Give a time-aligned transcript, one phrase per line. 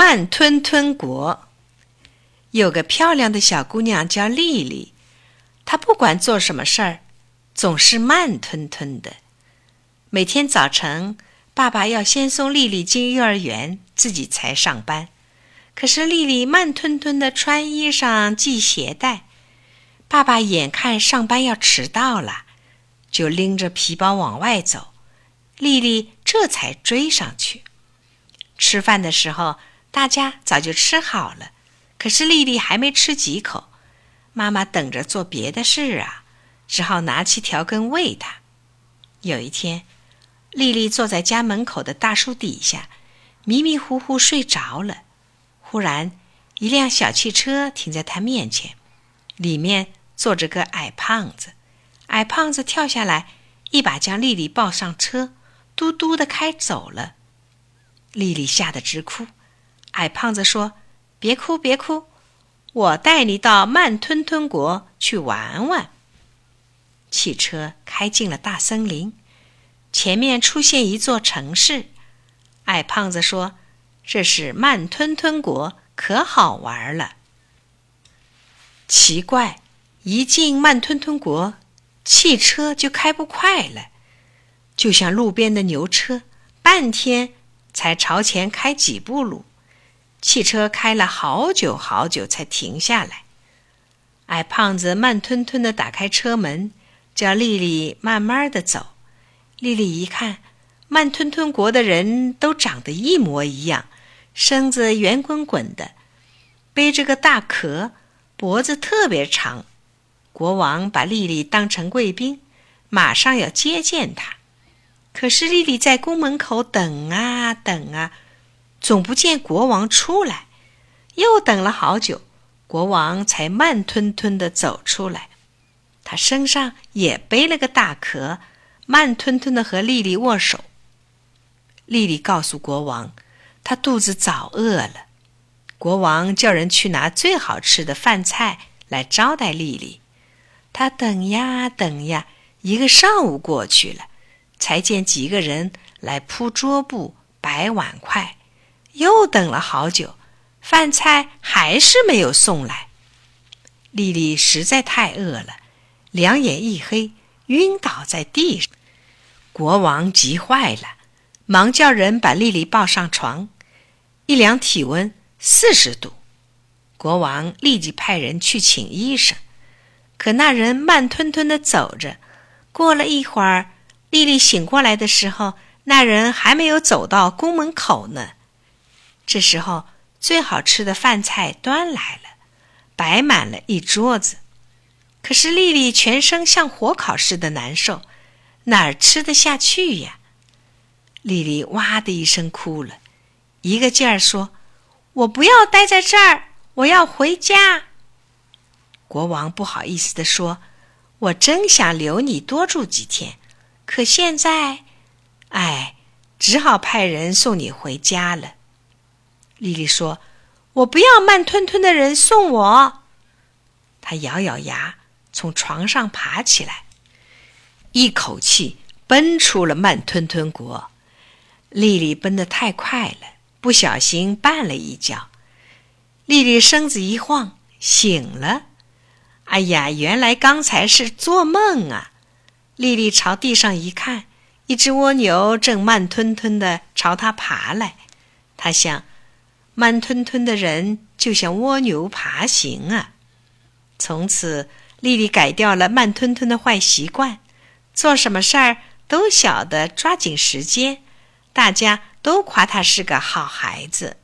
[0.00, 1.46] 慢吞吞国
[2.52, 4.94] 有个漂亮的小姑娘叫丽丽，
[5.66, 7.00] 她不管做什么事儿，
[7.54, 9.16] 总是慢吞吞的。
[10.08, 11.18] 每天早晨，
[11.52, 15.08] 爸爸要先送丽丽进幼儿园，自己才上班。
[15.74, 19.24] 可是丽丽慢吞吞的穿衣裳、系鞋带。
[20.08, 22.44] 爸爸眼看上班要迟到了，
[23.10, 24.94] 就拎着皮包往外走。
[25.58, 27.64] 丽丽这才追上去。
[28.56, 29.56] 吃饭的时候。
[29.90, 31.50] 大家早就吃好了，
[31.98, 33.70] 可是丽丽还没吃几口，
[34.32, 36.24] 妈妈等着做别的事啊，
[36.68, 38.36] 只好拿起调羹喂她。
[39.22, 39.82] 有一天，
[40.52, 42.88] 丽丽坐在家门口的大树底下，
[43.44, 45.02] 迷迷糊糊睡着了。
[45.60, 46.12] 忽然，
[46.60, 48.76] 一辆小汽车停在她面前，
[49.36, 51.52] 里面坐着个矮胖子。
[52.06, 53.28] 矮胖子跳下来，
[53.70, 55.32] 一把将丽丽抱上车，
[55.74, 57.14] 嘟嘟的开走了。
[58.12, 59.26] 丽丽吓得直哭。
[60.00, 60.72] 矮胖子说
[61.20, 62.06] ：“别哭，别哭，
[62.72, 65.90] 我带你到慢吞吞国去玩玩。”
[67.12, 69.12] 汽车开进了大森林，
[69.92, 71.90] 前面出现一座城市。
[72.64, 73.56] 矮胖子说
[74.02, 77.16] ：“这是慢吞吞国，可好玩了。”
[78.88, 79.60] 奇怪，
[80.04, 81.52] 一进慢吞吞国，
[82.06, 83.88] 汽车就开不快了，
[84.74, 86.22] 就像路边的牛车，
[86.62, 87.34] 半天
[87.74, 89.44] 才朝前开几步路。
[90.20, 93.22] 汽车开了好久好久才停下来。
[94.26, 96.72] 矮胖子慢吞吞地打开车门，
[97.14, 98.94] 叫丽丽慢慢地走。
[99.58, 100.38] 丽丽一看，
[100.88, 103.86] 慢吞吞国的人都长得一模一样，
[104.32, 105.92] 身子圆滚滚的，
[106.72, 107.92] 背着个大壳，
[108.36, 109.64] 脖子特别长。
[110.32, 112.40] 国王把丽丽当成贵宾，
[112.88, 114.36] 马上要接见她。
[115.12, 118.12] 可是丽丽在宫门口等啊等啊。
[118.80, 120.46] 总不见国王出来，
[121.14, 122.22] 又等了好久，
[122.66, 125.28] 国王才慢吞吞地走出来。
[126.02, 128.38] 他身上也背了个大壳，
[128.86, 130.64] 慢吞吞地和丽丽握手。
[131.84, 133.12] 丽丽告诉国王，
[133.62, 135.06] 她肚子早饿了。
[135.78, 138.58] 国王叫人去拿最好吃的饭菜
[138.88, 140.00] 来招待丽丽。
[140.72, 142.26] 他等呀等呀，
[142.62, 144.06] 一个上午过去了，
[144.58, 148.36] 才见几个人来铺桌布、摆碗筷。
[149.00, 150.14] 又等了好久，
[150.60, 152.88] 饭菜还是没有送来。
[153.92, 155.56] 丽丽实在太饿了，
[156.10, 157.12] 两眼一黑，
[157.46, 158.70] 晕倒在地上。
[159.54, 160.98] 国王急坏了，
[161.46, 163.48] 忙叫人把丽丽抱上床。
[164.26, 166.12] 一量体温，四十度。
[166.98, 169.34] 国王立即派人去请医生，
[170.18, 172.18] 可那人慢吞吞的走着。
[172.70, 173.70] 过了一会儿，
[174.10, 178.32] 丽丽醒过来的时候，那人还没有走到宫门口呢。
[179.30, 179.84] 这时候，
[180.18, 182.30] 最好吃的饭菜端来了，
[182.96, 184.38] 摆满了一桌子。
[185.22, 188.02] 可是丽丽全身像火烤似的难受，
[188.64, 190.18] 哪儿吃得下去呀？
[191.22, 192.98] 丽丽哇的一声哭了，
[193.60, 194.50] 一个劲儿说
[195.14, 197.84] ：“我不要待在这儿，我要回家。”
[199.06, 200.58] 国王不好意思地说
[201.20, 203.38] ：“我真想留你多住几天，
[203.86, 204.80] 可现在，
[205.50, 205.94] 哎，
[206.36, 208.54] 只好派人送你回家了。”
[209.60, 210.20] 丽丽说
[210.72, 213.02] ：“我不要慢吞吞的人送我。”
[214.00, 214.96] 她咬咬牙，
[215.34, 216.84] 从床上爬起来，
[217.92, 220.90] 一口气奔出了慢吞吞国。
[221.68, 225.28] 丽丽奔得太快了，不小心绊了一跤。
[226.24, 228.62] 丽丽身子一晃，醒了。
[229.44, 232.12] 哎呀，原来刚才是做梦啊！
[232.76, 234.24] 丽丽朝地上一看，
[234.68, 237.96] 一只蜗牛正慢吞吞的朝她爬来。
[238.56, 239.04] 她想。
[239.80, 243.12] 慢吞吞的人就像蜗牛爬行啊！
[243.98, 244.68] 从此，
[245.00, 247.38] 丽丽改掉了慢吞吞的坏习惯，
[247.94, 248.76] 做什么事儿
[249.08, 251.02] 都晓得抓紧时间，
[251.54, 254.18] 大家都夸她是个好孩子。